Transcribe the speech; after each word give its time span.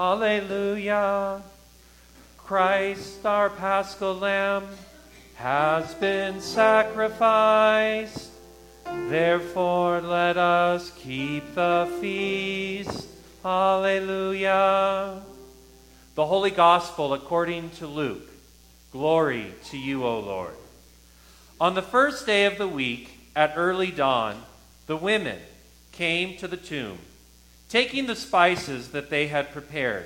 Alleluia. 0.00 1.42
Christ, 2.38 3.26
our 3.26 3.50
paschal 3.50 4.14
lamb, 4.14 4.66
has 5.34 5.92
been 5.92 6.40
sacrificed. 6.40 8.30
Therefore, 8.86 10.00
let 10.00 10.38
us 10.38 10.90
keep 10.96 11.54
the 11.54 11.86
feast. 12.00 13.08
Alleluia. 13.44 15.20
The 16.14 16.26
Holy 16.26 16.50
Gospel 16.50 17.12
according 17.12 17.68
to 17.72 17.86
Luke. 17.86 18.26
Glory 18.92 19.52
to 19.64 19.76
you, 19.76 20.06
O 20.06 20.18
Lord. 20.18 20.54
On 21.60 21.74
the 21.74 21.82
first 21.82 22.24
day 22.24 22.46
of 22.46 22.56
the 22.56 22.66
week, 22.66 23.10
at 23.36 23.52
early 23.54 23.90
dawn, 23.90 24.44
the 24.86 24.96
women 24.96 25.38
came 25.92 26.38
to 26.38 26.48
the 26.48 26.56
tomb, 26.56 27.00
taking 27.70 28.06
the 28.06 28.16
spices 28.16 28.88
that 28.88 29.10
they 29.10 29.28
had 29.28 29.52
prepared. 29.52 30.04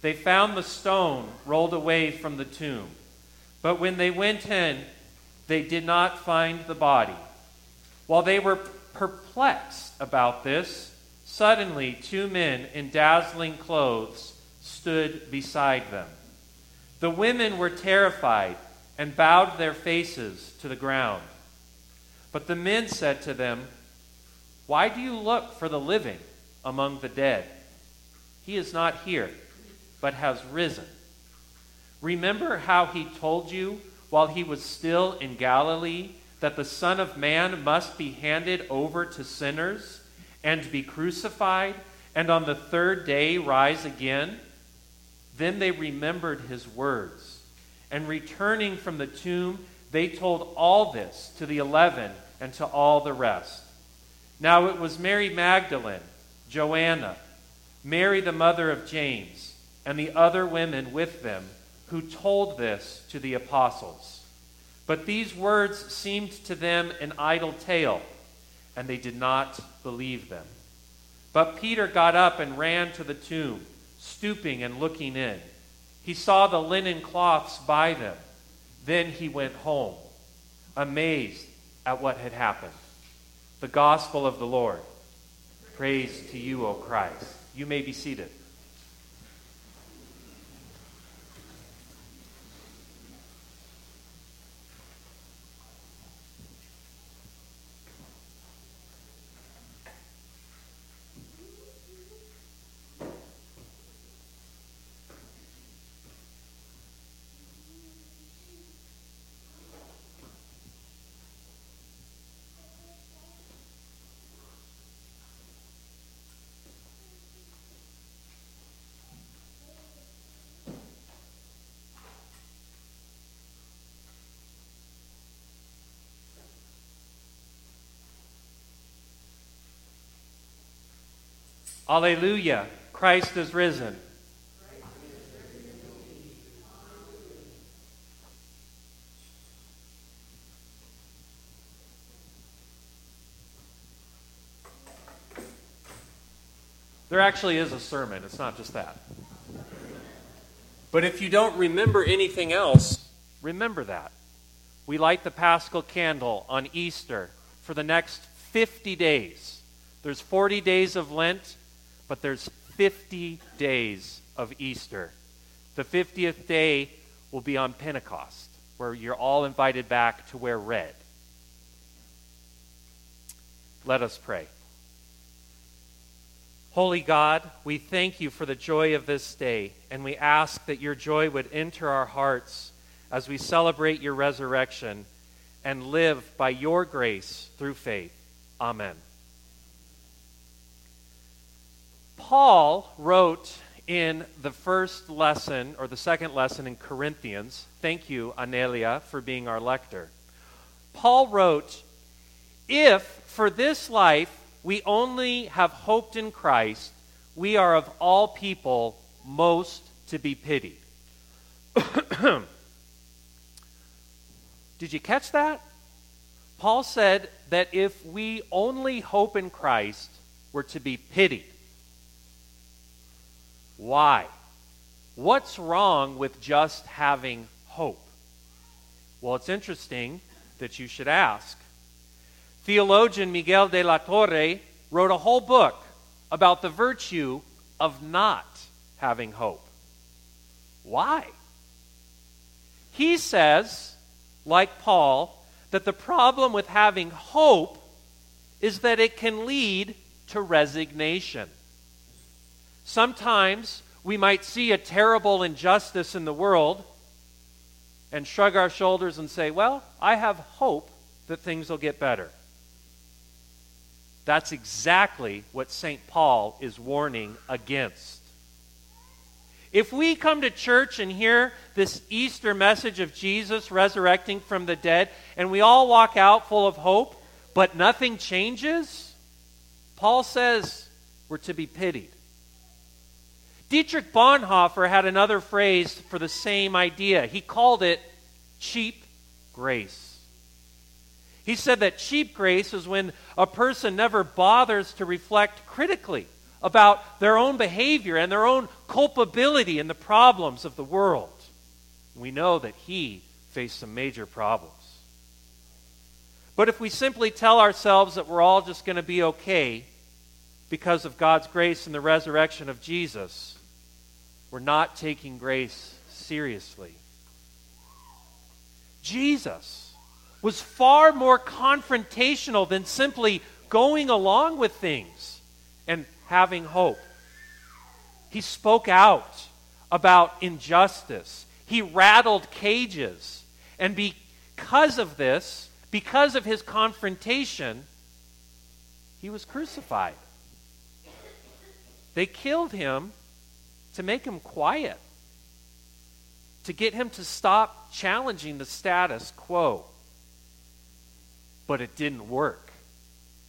They 0.00 0.12
found 0.12 0.56
the 0.56 0.62
stone 0.62 1.28
rolled 1.44 1.74
away 1.74 2.12
from 2.12 2.36
the 2.36 2.44
tomb. 2.44 2.88
But 3.62 3.80
when 3.80 3.96
they 3.96 4.10
went 4.10 4.48
in, 4.48 4.78
they 5.48 5.62
did 5.62 5.84
not 5.84 6.20
find 6.20 6.64
the 6.66 6.74
body. 6.74 7.16
While 8.06 8.22
they 8.22 8.38
were 8.38 8.56
perplexed 8.92 9.94
about 9.98 10.44
this, 10.44 10.94
suddenly 11.24 11.98
two 12.00 12.28
men 12.28 12.68
in 12.74 12.90
dazzling 12.90 13.56
clothes 13.56 14.38
stood 14.62 15.30
beside 15.30 15.90
them. 15.90 16.06
The 17.00 17.10
women 17.10 17.58
were 17.58 17.70
terrified 17.70 18.56
and 18.96 19.16
bowed 19.16 19.58
their 19.58 19.74
faces 19.74 20.54
to 20.60 20.68
the 20.68 20.76
ground. 20.76 21.22
But 22.30 22.46
the 22.46 22.56
men 22.56 22.88
said 22.88 23.22
to 23.22 23.34
them, 23.34 23.66
Why 24.66 24.88
do 24.88 25.00
you 25.00 25.16
look 25.16 25.54
for 25.54 25.68
the 25.68 25.80
living 25.80 26.18
among 26.64 27.00
the 27.00 27.08
dead? 27.08 27.44
He 28.44 28.56
is 28.56 28.72
not 28.72 28.98
here, 29.04 29.30
but 30.00 30.14
has 30.14 30.44
risen. 30.46 30.84
Remember 32.02 32.58
how 32.58 32.86
he 32.86 33.06
told 33.18 33.50
you 33.50 33.80
while 34.10 34.26
he 34.26 34.44
was 34.44 34.62
still 34.62 35.12
in 35.14 35.36
Galilee 35.36 36.10
that 36.40 36.56
the 36.56 36.64
Son 36.64 37.00
of 37.00 37.16
Man 37.16 37.64
must 37.64 37.96
be 37.96 38.10
handed 38.10 38.66
over 38.68 39.06
to 39.06 39.24
sinners 39.24 40.02
and 40.42 40.70
be 40.70 40.82
crucified, 40.82 41.74
and 42.14 42.30
on 42.30 42.44
the 42.44 42.54
third 42.54 43.06
day 43.06 43.38
rise 43.38 43.86
again? 43.86 44.38
Then 45.38 45.58
they 45.58 45.70
remembered 45.70 46.42
his 46.42 46.68
words, 46.68 47.40
and 47.90 48.06
returning 48.06 48.76
from 48.76 48.98
the 48.98 49.06
tomb, 49.06 49.64
they 49.90 50.08
told 50.08 50.52
all 50.54 50.92
this 50.92 51.32
to 51.38 51.46
the 51.46 51.58
eleven 51.58 52.10
and 52.40 52.52
to 52.54 52.66
all 52.66 53.00
the 53.00 53.12
rest. 53.12 53.62
Now 54.38 54.66
it 54.66 54.78
was 54.78 54.98
Mary 54.98 55.30
Magdalene, 55.30 56.00
Joanna, 56.48 57.16
Mary 57.82 58.20
the 58.20 58.32
mother 58.32 58.70
of 58.70 58.86
James, 58.86 59.54
and 59.84 59.98
the 59.98 60.12
other 60.14 60.46
women 60.46 60.92
with 60.92 61.22
them 61.22 61.44
who 61.88 62.00
told 62.00 62.58
this 62.58 63.04
to 63.10 63.18
the 63.18 63.34
apostles. 63.34 64.24
But 64.86 65.06
these 65.06 65.34
words 65.34 65.78
seemed 65.92 66.32
to 66.44 66.54
them 66.54 66.92
an 67.00 67.12
idle 67.18 67.52
tale, 67.52 68.02
and 68.76 68.88
they 68.88 68.96
did 68.96 69.16
not 69.16 69.60
believe 69.82 70.28
them. 70.28 70.46
But 71.32 71.60
Peter 71.60 71.86
got 71.86 72.14
up 72.14 72.38
and 72.38 72.58
ran 72.58 72.92
to 72.92 73.04
the 73.04 73.14
tomb, 73.14 73.66
stooping 73.98 74.62
and 74.62 74.78
looking 74.78 75.16
in. 75.16 75.40
He 76.02 76.14
saw 76.14 76.46
the 76.46 76.60
linen 76.60 77.00
cloths 77.00 77.58
by 77.58 77.94
them. 77.94 78.16
Then 78.84 79.10
he 79.10 79.28
went 79.28 79.54
home, 79.54 79.94
amazed 80.76 81.46
at 81.86 82.00
what 82.00 82.18
had 82.18 82.32
happened. 82.32 82.72
The 83.60 83.68
gospel 83.68 84.26
of 84.26 84.38
the 84.38 84.46
Lord. 84.46 84.80
Praise 85.76 86.30
to 86.30 86.38
you, 86.38 86.66
O 86.66 86.74
Christ. 86.74 87.26
You 87.54 87.66
may 87.66 87.82
be 87.82 87.92
seated. 87.92 88.30
Alleluia. 131.88 132.66
Christ 132.92 133.36
is 133.36 133.52
risen. 133.52 133.98
There 147.10 147.20
actually 147.20 147.58
is 147.58 147.72
a 147.72 147.78
sermon. 147.78 148.24
It's 148.24 148.38
not 148.38 148.56
just 148.56 148.72
that. 148.72 148.96
But 150.90 151.04
if 151.04 151.20
you 151.20 151.28
don't 151.28 151.56
remember 151.56 152.02
anything 152.02 152.52
else, 152.52 153.08
remember 153.42 153.84
that. 153.84 154.10
We 154.86 154.98
light 154.98 155.22
the 155.22 155.30
paschal 155.30 155.82
candle 155.82 156.44
on 156.48 156.68
Easter 156.72 157.30
for 157.62 157.74
the 157.74 157.82
next 157.82 158.20
50 158.52 158.96
days. 158.96 159.60
There's 160.02 160.20
40 160.20 160.60
days 160.60 160.96
of 160.96 161.12
Lent, 161.12 161.56
but 162.08 162.22
there's 162.22 162.48
50 162.76 163.40
days 163.58 164.20
of 164.36 164.52
Easter. 164.58 165.10
The 165.76 165.84
50th 165.84 166.46
day 166.46 166.90
will 167.32 167.40
be 167.40 167.56
on 167.56 167.72
Pentecost, 167.72 168.48
where 168.76 168.94
you're 168.94 169.14
all 169.14 169.44
invited 169.44 169.88
back 169.88 170.28
to 170.30 170.38
wear 170.38 170.58
red. 170.58 170.94
Let 173.84 174.02
us 174.02 174.18
pray. 174.18 174.46
Holy 176.72 177.00
God, 177.00 177.48
we 177.62 177.78
thank 177.78 178.20
you 178.20 178.30
for 178.30 178.46
the 178.46 178.56
joy 178.56 178.96
of 178.96 179.06
this 179.06 179.34
day, 179.34 179.72
and 179.90 180.02
we 180.02 180.16
ask 180.16 180.64
that 180.66 180.80
your 180.80 180.96
joy 180.96 181.30
would 181.30 181.48
enter 181.52 181.88
our 181.88 182.06
hearts 182.06 182.72
as 183.12 183.28
we 183.28 183.38
celebrate 183.38 184.00
your 184.00 184.14
resurrection 184.14 185.04
and 185.64 185.86
live 185.86 186.36
by 186.36 186.48
your 186.48 186.84
grace 186.84 187.48
through 187.58 187.74
faith. 187.74 188.12
Amen. 188.60 188.96
Paul 192.28 192.90
wrote 192.96 193.54
in 193.86 194.24
the 194.40 194.50
first 194.50 195.10
lesson, 195.10 195.76
or 195.78 195.86
the 195.86 195.96
second 195.98 196.34
lesson 196.34 196.66
in 196.66 196.74
Corinthians, 196.76 197.66
thank 197.82 198.08
you, 198.08 198.32
Anelia, 198.38 199.02
for 199.10 199.20
being 199.20 199.46
our 199.46 199.60
lector. 199.60 200.08
Paul 200.94 201.26
wrote, 201.28 201.82
If 202.66 203.02
for 203.26 203.50
this 203.50 203.90
life 203.90 204.34
we 204.62 204.80
only 204.86 205.44
have 205.46 205.70
hoped 205.72 206.16
in 206.16 206.32
Christ, 206.32 206.92
we 207.36 207.58
are 207.58 207.76
of 207.76 207.90
all 207.98 208.28
people 208.28 208.98
most 209.26 209.82
to 210.08 210.18
be 210.18 210.34
pitied. 210.34 210.78
Did 214.78 214.94
you 214.94 215.00
catch 215.00 215.30
that? 215.32 215.60
Paul 216.58 216.84
said 216.84 217.28
that 217.50 217.68
if 217.72 218.06
we 218.06 218.40
only 218.50 219.00
hope 219.00 219.36
in 219.36 219.50
Christ, 219.50 220.08
we're 220.54 220.62
to 220.62 220.80
be 220.80 220.96
pitied. 220.96 221.44
Why? 223.76 224.26
What's 225.16 225.58
wrong 225.58 226.18
with 226.18 226.40
just 226.40 226.86
having 226.86 227.48
hope? 227.66 228.00
Well, 229.20 229.36
it's 229.36 229.48
interesting 229.48 230.20
that 230.58 230.78
you 230.78 230.86
should 230.86 231.08
ask. 231.08 231.58
Theologian 232.64 233.32
Miguel 233.32 233.68
de 233.68 233.82
la 233.82 233.98
Torre 233.98 234.60
wrote 234.90 235.10
a 235.10 235.18
whole 235.18 235.40
book 235.40 235.76
about 236.30 236.62
the 236.62 236.68
virtue 236.68 237.40
of 237.78 238.02
not 238.02 238.46
having 238.96 239.32
hope. 239.32 239.66
Why? 240.82 241.26
He 242.92 243.16
says, 243.18 243.94
like 244.44 244.78
Paul, 244.80 245.44
that 245.70 245.84
the 245.84 245.92
problem 245.92 246.52
with 246.52 246.68
having 246.68 247.10
hope 247.10 247.78
is 248.60 248.80
that 248.80 249.00
it 249.00 249.16
can 249.16 249.46
lead 249.46 249.94
to 250.28 250.40
resignation. 250.40 251.48
Sometimes 252.84 253.82
we 254.02 254.16
might 254.16 254.44
see 254.44 254.72
a 254.72 254.78
terrible 254.78 255.42
injustice 255.42 256.14
in 256.14 256.24
the 256.24 256.34
world 256.34 256.84
and 258.12 258.26
shrug 258.26 258.54
our 258.54 258.70
shoulders 258.70 259.18
and 259.18 259.28
say, 259.28 259.50
Well, 259.50 259.82
I 260.00 260.14
have 260.14 260.36
hope 260.36 260.90
that 261.26 261.40
things 261.40 261.70
will 261.70 261.78
get 261.78 261.98
better. 261.98 262.30
That's 264.26 264.52
exactly 264.52 265.44
what 265.52 265.70
St. 265.70 266.06
Paul 266.06 266.56
is 266.60 266.78
warning 266.78 267.36
against. 267.48 268.20
If 269.72 269.92
we 269.92 270.14
come 270.14 270.42
to 270.42 270.50
church 270.50 271.00
and 271.00 271.10
hear 271.10 271.52
this 271.74 272.00
Easter 272.08 272.54
message 272.54 273.00
of 273.00 273.12
Jesus 273.12 273.72
resurrecting 273.72 274.40
from 274.40 274.66
the 274.66 274.76
dead, 274.76 275.10
and 275.36 275.50
we 275.50 275.62
all 275.62 275.88
walk 275.88 276.16
out 276.16 276.48
full 276.48 276.66
of 276.66 276.76
hope, 276.76 277.20
but 277.54 277.76
nothing 277.76 278.16
changes, 278.16 279.12
Paul 279.96 280.22
says 280.22 280.88
we're 281.28 281.38
to 281.38 281.54
be 281.54 281.66
pitied. 281.66 282.13
Dietrich 283.68 284.12
Bonhoeffer 284.12 284.88
had 284.88 285.04
another 285.04 285.40
phrase 285.40 285.94
for 285.94 286.18
the 286.18 286.28
same 286.28 286.76
idea. 286.76 287.26
He 287.26 287.40
called 287.40 287.82
it 287.82 288.00
cheap 288.60 289.04
grace. 289.52 290.18
He 291.44 291.56
said 291.56 291.80
that 291.80 291.98
cheap 291.98 292.34
grace 292.34 292.72
is 292.72 292.88
when 292.88 293.12
a 293.36 293.46
person 293.46 293.96
never 293.96 294.24
bothers 294.24 294.92
to 294.94 295.04
reflect 295.04 295.66
critically 295.66 296.26
about 296.62 297.20
their 297.20 297.36
own 297.36 297.58
behavior 297.58 298.16
and 298.16 298.32
their 298.32 298.46
own 298.46 298.68
culpability 298.88 299.78
in 299.78 299.86
the 299.86 299.94
problems 299.94 300.64
of 300.64 300.76
the 300.76 300.84
world. 300.84 301.30
We 302.16 302.30
know 302.30 302.58
that 302.58 302.74
he 302.74 303.22
faced 303.50 303.80
some 303.80 303.94
major 303.94 304.24
problems. 304.24 304.72
But 306.56 306.68
if 306.68 306.80
we 306.80 306.88
simply 306.88 307.30
tell 307.30 307.60
ourselves 307.60 308.14
that 308.14 308.28
we're 308.28 308.40
all 308.40 308.62
just 308.62 308.86
going 308.86 308.96
to 308.96 309.02
be 309.02 309.22
okay 309.22 309.84
because 310.74 311.04
of 311.04 311.16
God's 311.16 311.46
grace 311.46 311.86
and 311.86 311.94
the 311.94 312.00
resurrection 312.00 312.68
of 312.68 312.80
Jesus, 312.80 313.56
we're 314.50 314.58
not 314.58 314.96
taking 314.96 315.38
grace 315.38 315.94
seriously. 316.08 316.96
Jesus 319.00 319.94
was 320.42 320.60
far 320.60 321.12
more 321.12 321.38
confrontational 321.38 322.68
than 322.68 322.86
simply 322.86 323.40
going 323.68 324.10
along 324.10 324.58
with 324.58 324.72
things 324.72 325.40
and 325.86 326.06
having 326.26 326.64
hope. 326.64 326.98
He 328.30 328.40
spoke 328.40 328.88
out 328.88 329.46
about 329.92 330.34
injustice. 330.40 331.46
He 331.66 331.82
rattled 331.82 332.50
cages. 332.50 333.44
And 333.78 333.94
because 333.94 334.98
of 334.98 335.16
this, 335.16 335.70
because 335.92 336.34
of 336.34 336.44
his 336.44 336.62
confrontation, 336.62 337.84
he 339.22 339.30
was 339.30 339.44
crucified. 339.44 340.14
They 342.14 342.26
killed 342.26 342.72
him 342.72 343.12
to 343.94 344.02
make 344.02 344.24
him 344.24 344.40
quiet, 344.40 344.98
to 346.64 346.72
get 346.72 346.94
him 346.94 347.10
to 347.10 347.24
stop 347.24 347.92
challenging 347.92 348.58
the 348.58 348.64
status 348.64 349.32
quo. 349.36 349.84
But 351.66 351.80
it 351.80 351.96
didn't 351.96 352.28
work. 352.28 352.72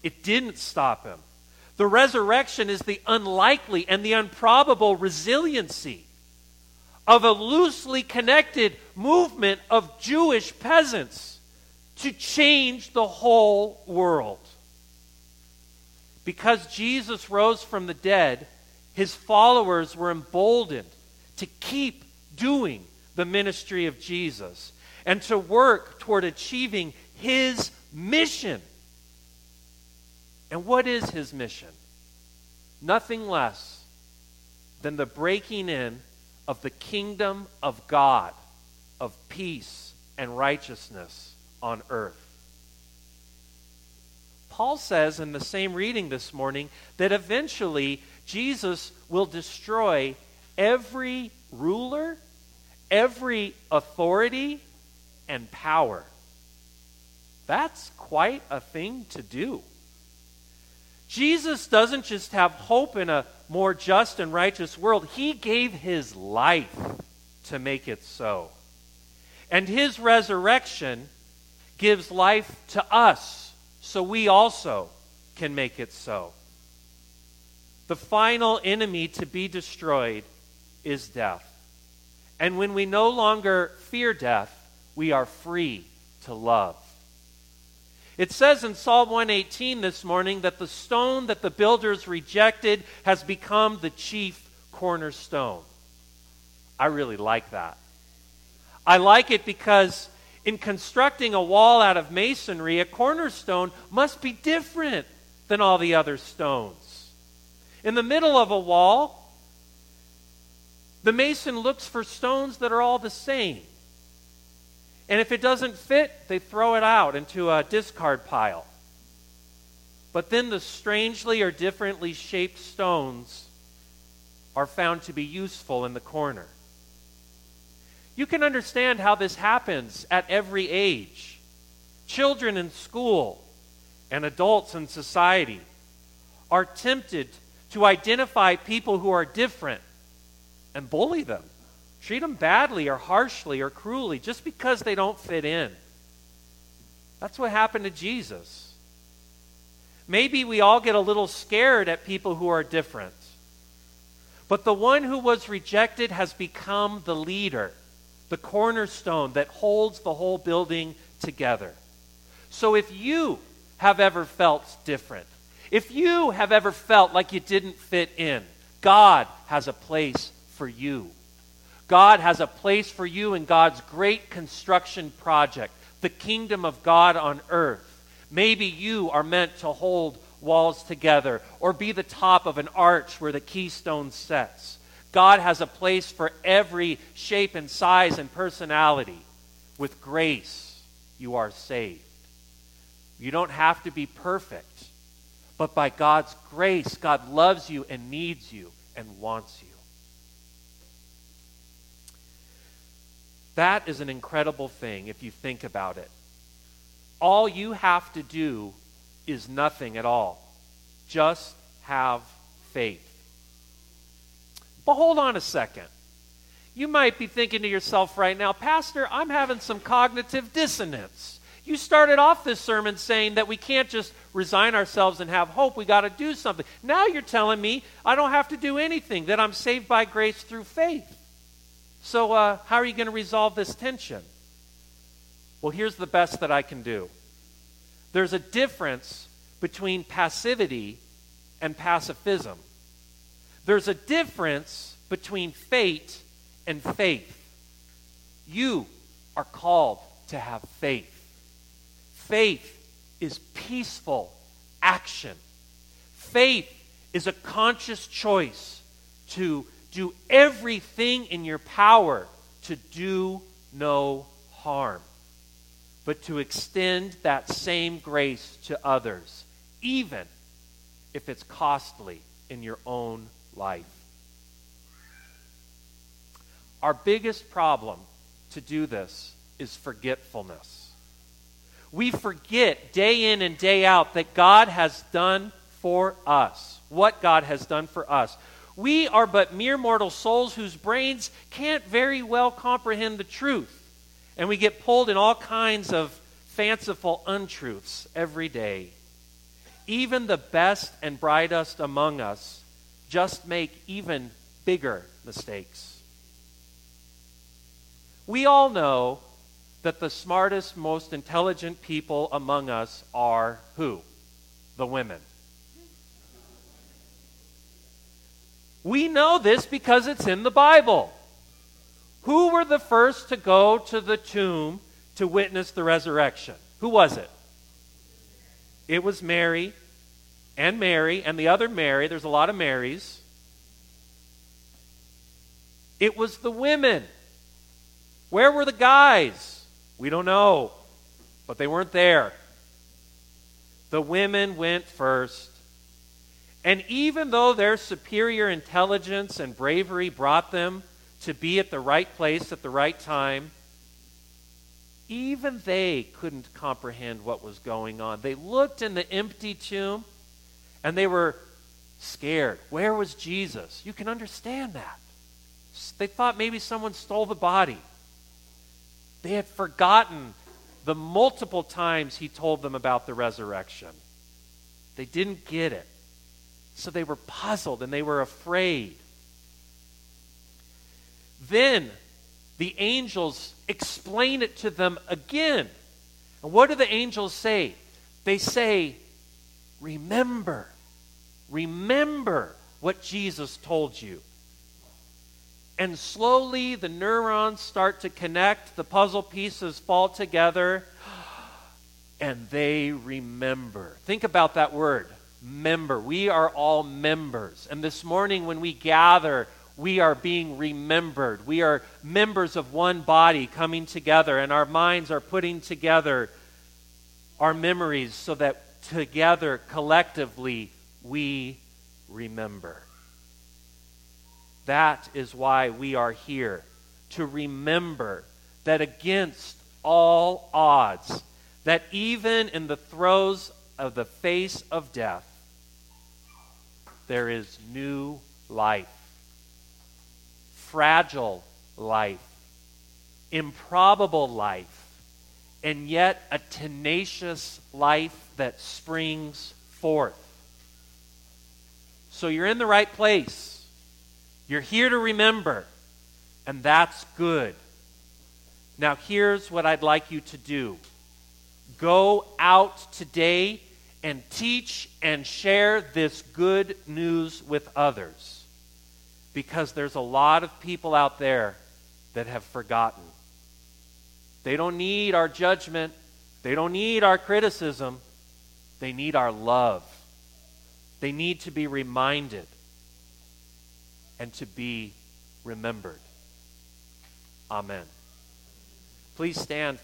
It 0.04 0.24
didn't 0.24 0.58
stop 0.58 1.06
him. 1.06 1.20
The 1.78 1.88
resurrection 1.88 2.70
is 2.70 2.80
the 2.80 3.02
unlikely 3.06 3.88
and 3.88 4.04
the 4.04 4.14
improbable 4.14 4.96
resiliency 4.96 6.06
of 7.08 7.24
a 7.24 7.32
loosely 7.32 8.02
connected 8.02 8.78
movement 8.96 9.62
of 9.70 10.00
Jewish 10.00 10.58
peasants 10.60 11.40
to 11.98 12.12
change 12.12 12.94
the 12.94 13.08
whole 13.08 13.84
world. 13.86 14.40
Because 16.24 16.66
Jesus 16.74 17.30
rose 17.30 17.62
from 17.62 17.88
the 17.88 17.94
dead, 17.94 18.48
his 18.96 19.14
followers 19.14 19.96
were 19.96 20.10
emboldened 20.10 20.90
to 21.38 21.46
keep 21.46 22.04
doing 22.36 22.84
the 23.16 23.26
ministry 23.26 23.86
of 23.86 24.00
Jesus 24.00 24.74
and 25.06 25.22
to 25.24 25.38
work 25.38 26.00
toward 26.00 26.24
achieving 26.24 26.94
his 27.14 27.72
mission 27.94 28.62
and 30.52 30.66
what 30.66 30.88
is 30.88 31.10
his 31.10 31.34
mission? 31.34 31.70
Nothing 32.82 33.28
less 33.28 33.84
than 34.82 34.96
the 34.96 35.06
breaking 35.06 35.70
in 35.70 36.02
of 36.48 36.62
the 36.62 36.70
kingdom 36.70 37.48
of 37.64 37.86
God, 37.88 38.34
of 39.02 39.16
peace 39.30 39.94
and 40.18 40.38
righteousness 40.38 41.34
on 41.62 41.82
earth. 41.90 42.22
Paul 44.50 44.78
says 44.78 45.20
in 45.20 45.34
the 45.34 45.42
same 45.42 45.74
reading 45.74 46.08
this 46.08 46.34
morning 46.34 46.70
that 46.98 47.12
eventually 47.12 48.02
Jesus 48.26 48.92
will 49.10 49.26
destroy 49.26 50.16
every 50.58 51.32
ruler, 51.52 52.18
every 52.90 53.54
authority, 53.72 54.60
and 55.28 55.50
power. 55.52 56.04
That's 57.48 57.92
quite 57.98 58.42
a 58.50 58.60
thing 58.60 59.06
to 59.12 59.22
do. 59.22 59.62
Jesus 61.08 61.68
doesn't 61.68 62.06
just 62.06 62.32
have 62.32 62.52
hope 62.52 62.96
in 62.96 63.10
a 63.10 63.26
more 63.48 63.74
just 63.74 64.20
and 64.20 64.34
righteous 64.34 64.78
world, 64.78 65.08
He 65.14 65.34
gave 65.34 65.72
His 65.72 66.16
life 66.16 66.76
to 67.46 67.60
make 67.60 67.88
it 67.88 68.04
so. 68.04 68.50
And 69.52 69.68
His 69.68 70.00
resurrection 70.00 71.08
gives 71.78 72.10
life 72.10 72.56
to 72.70 72.94
us 72.94 73.54
so 73.82 74.02
we 74.02 74.28
also 74.28 74.90
can 75.36 75.54
make 75.54 75.80
it 75.80 75.94
so. 75.94 76.34
The 77.88 77.96
final 77.96 78.60
enemy 78.64 79.08
to 79.10 79.26
be 79.26 79.48
destroyed 79.48 80.24
is 80.84 81.08
death. 81.08 81.44
And 82.40 82.58
when 82.58 82.74
we 82.74 82.86
no 82.86 83.10
longer 83.10 83.72
fear 83.80 84.14
death, 84.14 84.52
we 84.96 85.12
are 85.12 85.26
free 85.26 85.86
to 86.24 86.34
love. 86.34 86.76
It 88.18 88.32
says 88.32 88.64
in 88.64 88.76
Psalm 88.76 89.10
118 89.10 89.82
this 89.82 90.04
morning 90.04 90.42
that 90.42 90.58
the 90.58 90.68
stone 90.68 91.28
that 91.28 91.42
the 91.42 91.50
builders 91.50 92.08
rejected 92.08 92.84
has 93.04 93.24
become 93.24 93.80
the 93.82 93.90
chief 93.90 94.50
cornerstone. 94.72 95.62
I 96.80 96.88
really 96.88 97.18
like 97.18 97.52
that. 97.52 97.78
I 98.88 98.98
like 98.98 99.32
it 99.32 99.46
because 99.46 100.10
in 100.46 100.58
constructing 100.58 101.34
a 101.34 101.42
wall 101.42 101.82
out 101.82 101.98
of 101.98 102.12
masonry, 102.12 102.80
a 102.80 102.86
cornerstone 102.86 103.72
must 103.92 104.22
be 104.22 104.32
different 104.32 105.08
than 105.48 105.60
all 105.60 105.78
the 105.78 105.96
other 105.96 106.18
stones. 106.18 106.85
In 107.86 107.94
the 107.94 108.04
middle 108.04 108.36
of 108.36 108.50
a 108.50 108.58
wall, 108.58 109.32
the 111.04 111.14
mason 111.14 111.60
looks 111.60 111.88
for 111.88 112.04
stones 112.04 112.58
that 112.58 112.72
are 112.72 112.82
all 112.82 112.98
the 112.98 113.12
same. 113.12 113.62
And 115.08 115.22
if 115.22 115.32
it 115.32 115.40
doesn't 115.40 115.78
fit, 115.78 116.12
they 116.28 116.40
throw 116.40 116.74
it 116.74 116.84
out 116.84 117.16
into 117.16 117.52
a 117.52 117.64
discard 117.64 118.26
pile. 118.26 118.66
But 120.14 120.32
then 120.32 120.50
the 120.50 120.60
strangely 120.60 121.44
or 121.44 121.52
differently 121.52 122.14
shaped 122.14 122.58
stones 122.58 123.48
are 124.56 124.66
found 124.66 125.04
to 125.04 125.14
be 125.14 125.24
useful 125.24 125.86
in 125.86 125.94
the 125.94 126.00
corner. 126.00 126.48
You 128.16 128.26
can 128.26 128.42
understand 128.42 129.00
how 129.00 129.14
this 129.14 129.36
happens 129.36 130.08
at 130.10 130.28
every 130.28 130.70
age. 130.70 131.40
Children 132.08 132.58
in 132.58 132.72
school 132.72 133.44
and 134.10 134.26
adults 134.26 134.74
in 134.74 134.88
society 134.88 135.62
are 136.50 136.66
tempted 136.66 137.30
to 137.76 137.86
identify 137.86 138.56
people 138.56 138.98
who 138.98 139.12
are 139.12 139.26
different 139.26 139.82
and 140.74 140.90
bully 140.90 141.24
them 141.24 141.44
treat 142.06 142.20
them 142.20 142.36
badly 142.36 142.88
or 142.88 142.98
harshly 142.98 143.62
or 143.62 143.70
cruelly 143.70 144.20
just 144.20 144.44
because 144.44 144.82
they 144.82 144.94
don't 144.94 145.20
fit 145.20 145.44
in. 145.44 145.72
That's 147.20 147.40
what 147.40 147.50
happened 147.50 147.86
to 147.86 147.90
Jesus. 147.90 148.74
Maybe 150.08 150.46
we 150.46 150.62
all 150.62 150.80
get 150.80 150.94
a 150.94 151.00
little 151.00 151.28
scared 151.28 151.90
at 151.90 152.06
people 152.06 152.36
who 152.36 152.48
are 152.48 152.64
different. 152.64 153.16
But 154.48 154.64
the 154.64 154.74
one 154.74 155.04
who 155.04 155.18
was 155.18 155.50
rejected 155.50 156.12
has 156.12 156.32
become 156.32 157.02
the 157.06 157.16
leader, 157.16 157.74
the 158.30 158.38
cornerstone 158.38 159.34
that 159.34 159.48
holds 159.48 160.02
the 160.02 160.14
whole 160.14 160.38
building 160.38 160.94
together. 161.22 161.74
So 162.52 162.76
if 162.76 162.96
you 162.96 163.40
have 163.78 164.00
ever 164.00 164.26
felt 164.26 164.64
different, 164.86 165.26
if 165.72 165.92
you 165.92 166.32
have 166.32 166.52
ever 166.52 166.72
felt 166.72 167.14
like 167.14 167.34
you 167.34 167.40
didn't 167.40 167.78
fit 167.78 168.10
in, 168.18 168.44
God 168.82 169.28
has 169.48 169.68
a 169.68 169.74
place 169.74 170.32
for 170.56 170.68
you. 170.68 171.10
God 171.88 172.20
has 172.20 172.40
a 172.40 172.48
place 172.48 172.90
for 172.90 173.06
you 173.06 173.34
in 173.34 173.46
God's 173.46 173.82
great 173.82 174.30
construction 174.30 175.12
project, 175.20 175.74
the 176.02 176.10
kingdom 176.10 176.66
of 176.66 176.82
God 176.84 177.16
on 177.16 177.42
earth. 177.50 177.92
Maybe 178.32 178.66
you 178.66 179.12
are 179.12 179.24
meant 179.24 179.58
to 179.60 179.72
hold 179.72 180.18
walls 180.42 180.84
together 180.84 181.42
or 181.60 181.74
be 181.74 181.92
the 181.92 182.04
top 182.04 182.46
of 182.46 182.58
an 182.58 182.70
arch 182.76 183.20
where 183.22 183.32
the 183.32 183.40
keystone 183.40 184.12
sets. 184.12 184.78
God 185.12 185.40
has 185.40 185.62
a 185.62 185.68
place 185.68 186.12
for 186.12 186.32
every 186.44 187.00
shape 187.14 187.56
and 187.56 187.70
size 187.70 188.20
and 188.20 188.32
personality. 188.34 189.20
With 189.78 190.02
grace, 190.02 190.82
you 191.18 191.36
are 191.36 191.52
saved. 191.52 192.02
You 193.20 193.32
don't 193.32 193.52
have 193.52 193.82
to 193.84 193.92
be 193.92 194.06
perfect, 194.06 194.86
but 195.58 195.74
by 195.74 195.90
God's 195.90 196.36
grace, 196.50 196.96
God 196.96 197.30
loves 197.30 197.70
you 197.70 197.86
and 197.90 198.12
needs 198.12 198.52
you 198.52 198.72
and 198.96 199.20
wants 199.20 199.62
you. 199.62 199.70
That 203.56 203.88
is 203.88 204.02
an 204.02 204.10
incredible 204.10 204.68
thing 204.68 205.08
if 205.08 205.24
you 205.24 205.32
think 205.32 205.64
about 205.64 205.98
it. 205.98 206.10
All 207.22 207.48
you 207.48 207.72
have 207.72 208.12
to 208.14 208.24
do 208.24 208.74
is 209.26 209.48
nothing 209.48 209.98
at 209.98 210.06
all. 210.06 210.42
Just 211.08 211.56
have 211.84 212.22
faith. 212.74 213.02
But 214.86 214.96
hold 214.96 215.18
on 215.18 215.36
a 215.36 215.42
second. 215.42 215.88
You 216.76 216.90
might 216.90 217.18
be 217.18 217.28
thinking 217.28 217.62
to 217.62 217.68
yourself 217.68 218.18
right 218.18 218.38
now, 218.38 218.52
Pastor, 218.52 219.08
I'm 219.10 219.30
having 219.30 219.62
some 219.62 219.80
cognitive 219.80 220.52
dissonance. 220.52 221.40
You 221.66 221.78
started 221.78 222.20
off 222.20 222.44
this 222.44 222.60
sermon 222.60 222.96
saying 222.98 223.36
that 223.36 223.48
we 223.48 223.58
can't 223.58 223.90
just 223.90 224.14
resign 224.34 224.76
ourselves 224.76 225.20
and 225.20 225.32
have 225.32 225.50
hope. 225.50 225.76
We 225.76 225.84
got 225.84 226.02
to 226.02 226.12
do 226.12 226.36
something. 226.36 226.66
Now 226.84 227.08
you're 227.08 227.24
telling 227.24 227.60
me 227.60 227.84
I 228.06 228.16
don't 228.16 228.30
have 228.30 228.50
to 228.50 228.58
do 228.58 228.78
anything, 228.78 229.26
that 229.26 229.40
I'm 229.40 229.52
saved 229.52 229.88
by 229.88 230.06
grace 230.06 230.42
through 230.44 230.66
faith. 230.66 231.12
So, 232.04 232.34
uh, 232.34 232.60
how 232.68 232.76
are 232.76 232.86
you 232.86 232.94
going 232.94 233.08
to 233.08 233.12
resolve 233.12 233.56
this 233.56 233.74
tension? 233.74 234.22
Well, 235.62 235.72
here's 235.72 235.96
the 235.96 236.06
best 236.06 236.42
that 236.42 236.52
I 236.52 236.62
can 236.62 236.84
do 236.84 237.10
there's 238.14 238.34
a 238.34 238.40
difference 238.40 239.28
between 239.60 240.04
passivity 240.04 241.00
and 241.62 241.76
pacifism, 241.76 242.60
there's 243.66 243.88
a 243.88 243.96
difference 243.96 244.96
between 245.10 245.52
fate 245.52 246.22
and 246.68 246.84
faith. 246.84 247.32
You 248.48 248.86
are 249.36 249.44
called 249.44 249.98
to 250.28 250.38
have 250.38 250.62
faith. 250.80 251.15
Faith 252.28 252.72
is 253.20 253.38
peaceful 253.54 254.34
action. 254.82 255.36
Faith 256.16 256.70
is 257.14 257.28
a 257.28 257.32
conscious 257.32 258.08
choice 258.08 258.82
to 259.30 259.66
do 259.92 260.14
everything 260.30 261.26
in 261.26 261.46
your 261.46 261.60
power 261.60 262.28
to 262.64 262.76
do 262.76 263.42
no 263.72 264.26
harm, 264.54 265.02
but 266.04 266.24
to 266.24 266.40
extend 266.40 267.16
that 267.22 267.48
same 267.50 268.00
grace 268.00 268.58
to 268.66 268.80
others, 268.84 269.46
even 269.82 270.26
if 271.14 271.30
it's 271.30 271.44
costly 271.44 272.22
in 272.50 272.64
your 272.64 272.80
own 272.86 273.28
life. 273.56 273.86
Our 276.82 276.94
biggest 276.96 277.52
problem 277.52 278.00
to 278.52 278.62
do 278.62 278.88
this 278.88 279.34
is 279.60 279.76
forgetfulness. 279.76 280.85
We 281.96 282.12
forget 282.12 282.92
day 282.92 283.32
in 283.32 283.42
and 283.42 283.58
day 283.58 283.86
out 283.86 284.16
that 284.16 284.34
God 284.34 284.68
has 284.68 285.02
done 285.14 285.54
for 285.80 286.16
us, 286.28 286.78
what 286.90 287.22
God 287.22 287.46
has 287.46 287.66
done 287.66 287.88
for 287.88 288.12
us. 288.12 288.36
We 288.76 289.08
are 289.08 289.26
but 289.26 289.54
mere 289.54 289.78
mortal 289.78 290.10
souls 290.10 290.54
whose 290.54 290.76
brains 290.76 291.32
can't 291.52 291.86
very 291.86 292.22
well 292.22 292.52
comprehend 292.52 293.18
the 293.18 293.24
truth. 293.24 293.72
And 294.36 294.50
we 294.50 294.58
get 294.58 294.84
pulled 294.84 295.10
in 295.10 295.16
all 295.16 295.36
kinds 295.36 295.94
of 295.94 296.12
fanciful 296.48 297.24
untruths 297.28 298.10
every 298.14 298.50
day. 298.50 298.90
Even 299.88 300.28
the 300.28 300.36
best 300.36 300.92
and 301.02 301.18
brightest 301.18 301.80
among 301.80 302.20
us 302.20 302.62
just 303.08 303.48
make 303.48 303.72
even 303.88 304.32
bigger 304.66 305.06
mistakes. 305.24 305.98
We 308.28 308.46
all 308.46 308.70
know 308.70 309.20
that 309.86 310.00
the 310.00 310.10
smartest, 310.10 310.76
most 310.76 311.14
intelligent 311.14 311.80
people 311.80 312.28
among 312.32 312.72
us 312.72 313.04
are 313.14 313.60
who? 313.76 314.02
The 314.78 314.86
women. 314.88 315.22
We 318.84 319.08
know 319.08 319.38
this 319.38 319.68
because 319.68 320.08
it's 320.08 320.26
in 320.26 320.42
the 320.42 320.50
Bible. 320.50 321.14
Who 322.24 322.52
were 322.52 322.66
the 322.66 322.80
first 322.80 323.30
to 323.30 323.38
go 323.38 323.78
to 323.78 324.02
the 324.02 324.18
tomb 324.18 324.80
to 325.18 325.28
witness 325.28 325.70
the 325.70 325.84
resurrection? 325.84 326.56
Who 326.80 326.90
was 326.90 327.16
it? 327.18 327.30
It 328.88 329.04
was 329.04 329.22
Mary 329.22 329.74
and 330.58 330.80
Mary 330.80 331.24
and 331.24 331.38
the 331.38 331.50
other 331.50 331.70
Mary. 331.70 332.08
There's 332.08 332.24
a 332.24 332.30
lot 332.30 332.50
of 332.50 332.56
Marys. 332.56 333.22
It 336.00 336.18
was 336.18 336.40
the 336.40 336.50
women. 336.50 337.04
Where 338.32 338.52
were 338.52 338.66
the 338.66 338.72
guys? 338.72 339.55
We 339.98 340.10
don't 340.10 340.26
know, 340.26 340.72
but 341.48 341.58
they 341.58 341.68
weren't 341.68 341.92
there. 341.92 342.34
The 343.90 344.02
women 344.02 344.58
went 344.58 344.86
first. 344.86 345.52
And 346.64 346.84
even 346.88 347.32
though 347.32 347.54
their 347.54 347.78
superior 347.78 348.50
intelligence 348.50 349.40
and 349.40 349.56
bravery 349.56 350.10
brought 350.10 350.52
them 350.52 350.84
to 351.22 351.34
be 351.34 351.60
at 351.60 351.72
the 351.72 351.80
right 351.80 352.12
place 352.16 352.52
at 352.52 352.62
the 352.62 352.70
right 352.70 353.00
time, 353.00 353.52
even 355.08 355.62
they 355.64 356.08
couldn't 356.20 356.54
comprehend 356.54 357.24
what 357.24 357.44
was 357.44 357.60
going 357.60 358.02
on. 358.02 358.22
They 358.22 358.36
looked 358.36 358.82
in 358.82 358.96
the 358.96 359.10
empty 359.12 359.54
tomb 359.54 360.04
and 360.84 360.98
they 360.98 361.08
were 361.08 361.36
scared. 362.00 362.60
Where 362.70 362.94
was 362.94 363.14
Jesus? 363.14 363.82
You 363.86 363.94
can 363.94 364.08
understand 364.08 364.74
that. 364.74 365.00
They 365.98 366.08
thought 366.08 366.38
maybe 366.38 366.60
someone 366.60 366.94
stole 366.94 367.26
the 367.26 367.36
body. 367.36 367.78
They 369.26 369.32
had 369.32 369.48
forgotten 369.48 370.36
the 370.86 370.94
multiple 370.94 371.64
times 371.64 372.16
he 372.16 372.30
told 372.30 372.62
them 372.62 372.76
about 372.76 373.08
the 373.08 373.16
resurrection. 373.16 373.88
They 374.98 375.06
didn't 375.06 375.46
get 375.46 375.74
it. 375.74 375.88
So 376.76 376.92
they 376.92 377.04
were 377.04 377.16
puzzled 377.16 377.82
and 377.82 377.92
they 377.92 378.04
were 378.04 378.22
afraid. 378.22 378.96
Then 381.50 381.90
the 382.60 382.76
angels 382.78 383.56
explain 383.68 384.44
it 384.44 384.58
to 384.58 384.70
them 384.70 385.00
again. 385.08 385.72
And 386.44 386.52
what 386.52 386.70
do 386.70 386.76
the 386.76 386.94
angels 386.94 387.34
say? 387.34 387.74
They 388.26 388.38
say, 388.38 388.96
Remember, 389.82 390.68
remember 391.50 392.56
what 392.80 393.02
Jesus 393.02 393.58
told 393.58 394.00
you. 394.00 394.22
And 395.78 396.00
slowly 396.00 396.76
the 396.76 396.90
neurons 396.90 397.60
start 397.60 398.02
to 398.02 398.10
connect, 398.10 398.76
the 398.76 398.84
puzzle 398.84 399.24
pieces 399.24 399.78
fall 399.78 400.08
together, 400.08 400.86
and 402.22 402.50
they 402.50 402.92
remember. 402.92 403.98
Think 404.06 404.24
about 404.24 404.54
that 404.54 404.72
word, 404.72 405.08
member. 405.44 406.00
We 406.00 406.30
are 406.30 406.50
all 406.50 406.84
members. 406.84 407.68
And 407.70 407.84
this 407.84 408.06
morning 408.06 408.46
when 408.46 408.62
we 408.62 408.72
gather, 408.72 409.50
we 409.76 410.00
are 410.00 410.16
being 410.16 410.58
remembered. 410.58 411.46
We 411.46 411.62
are 411.62 411.82
members 412.02 412.56
of 412.56 412.72
one 412.72 413.02
body 413.02 413.46
coming 413.46 413.86
together, 413.86 414.40
and 414.40 414.54
our 414.54 414.66
minds 414.66 415.12
are 415.12 415.20
putting 415.20 415.60
together 415.60 416.30
our 417.38 417.54
memories 417.54 418.14
so 418.14 418.34
that 418.36 418.82
together, 418.84 419.60
collectively, 419.70 420.72
we 421.04 421.58
remember. 422.08 422.85
That 424.66 425.08
is 425.14 425.36
why 425.36 425.70
we 425.70 425.96
are 425.96 426.12
here, 426.12 426.64
to 427.12 427.26
remember 427.26 428.24
that 428.64 428.82
against 428.82 429.58
all 429.84 430.50
odds, 430.54 431.22
that 431.66 431.84
even 431.92 432.50
in 432.50 432.68
the 432.68 432.78
throes 432.78 433.52
of 433.78 433.94
the 433.94 434.06
face 434.06 434.64
of 434.72 434.92
death, 434.92 435.26
there 437.08 437.30
is 437.30 437.60
new 437.72 438.20
life, 438.50 438.88
fragile 440.56 441.44
life, 441.78 442.20
improbable 443.32 444.28
life, 444.28 444.82
and 445.64 445.88
yet 445.88 446.22
a 446.32 446.40
tenacious 446.50 447.60
life 447.74 448.16
that 448.38 448.60
springs 448.60 449.54
forth. 449.80 450.18
So 452.10 452.28
you're 452.28 452.48
in 452.48 452.58
the 452.58 452.66
right 452.66 452.92
place. 452.92 453.55
You're 454.48 454.62
here 454.62 454.90
to 454.90 454.98
remember, 454.98 455.66
and 456.46 456.62
that's 456.62 457.04
good. 457.18 457.56
Now, 458.78 458.96
here's 458.96 459.50
what 459.50 459.66
I'd 459.66 459.82
like 459.82 460.12
you 460.12 460.22
to 460.22 460.38
do 460.38 460.78
go 461.78 462.26
out 462.38 462.94
today 462.94 463.60
and 464.04 464.22
teach 464.30 464.88
and 465.02 465.26
share 465.26 465.82
this 465.82 466.22
good 466.22 466.78
news 466.86 467.42
with 467.44 467.68
others. 467.76 468.44
Because 469.34 469.72
there's 469.74 469.96
a 469.96 470.00
lot 470.00 470.44
of 470.44 470.60
people 470.62 470.94
out 470.94 471.20
there 471.20 471.58
that 472.14 472.28
have 472.28 472.44
forgotten. 472.44 473.04
They 474.44 474.56
don't 474.56 474.78
need 474.78 475.16
our 475.16 475.28
judgment, 475.28 475.92
they 476.44 476.54
don't 476.54 476.72
need 476.72 477.04
our 477.04 477.18
criticism, 477.18 478.00
they 478.80 478.94
need 478.94 479.16
our 479.16 479.32
love. 479.32 479.84
They 481.02 481.12
need 481.12 481.42
to 481.42 481.52
be 481.52 481.68
reminded 481.68 482.48
and 484.20 484.32
to 484.34 484.46
be 484.46 484.94
remembered. 485.44 486.00
Amen. 487.50 487.86
Please 489.16 489.40
stand. 489.40 489.74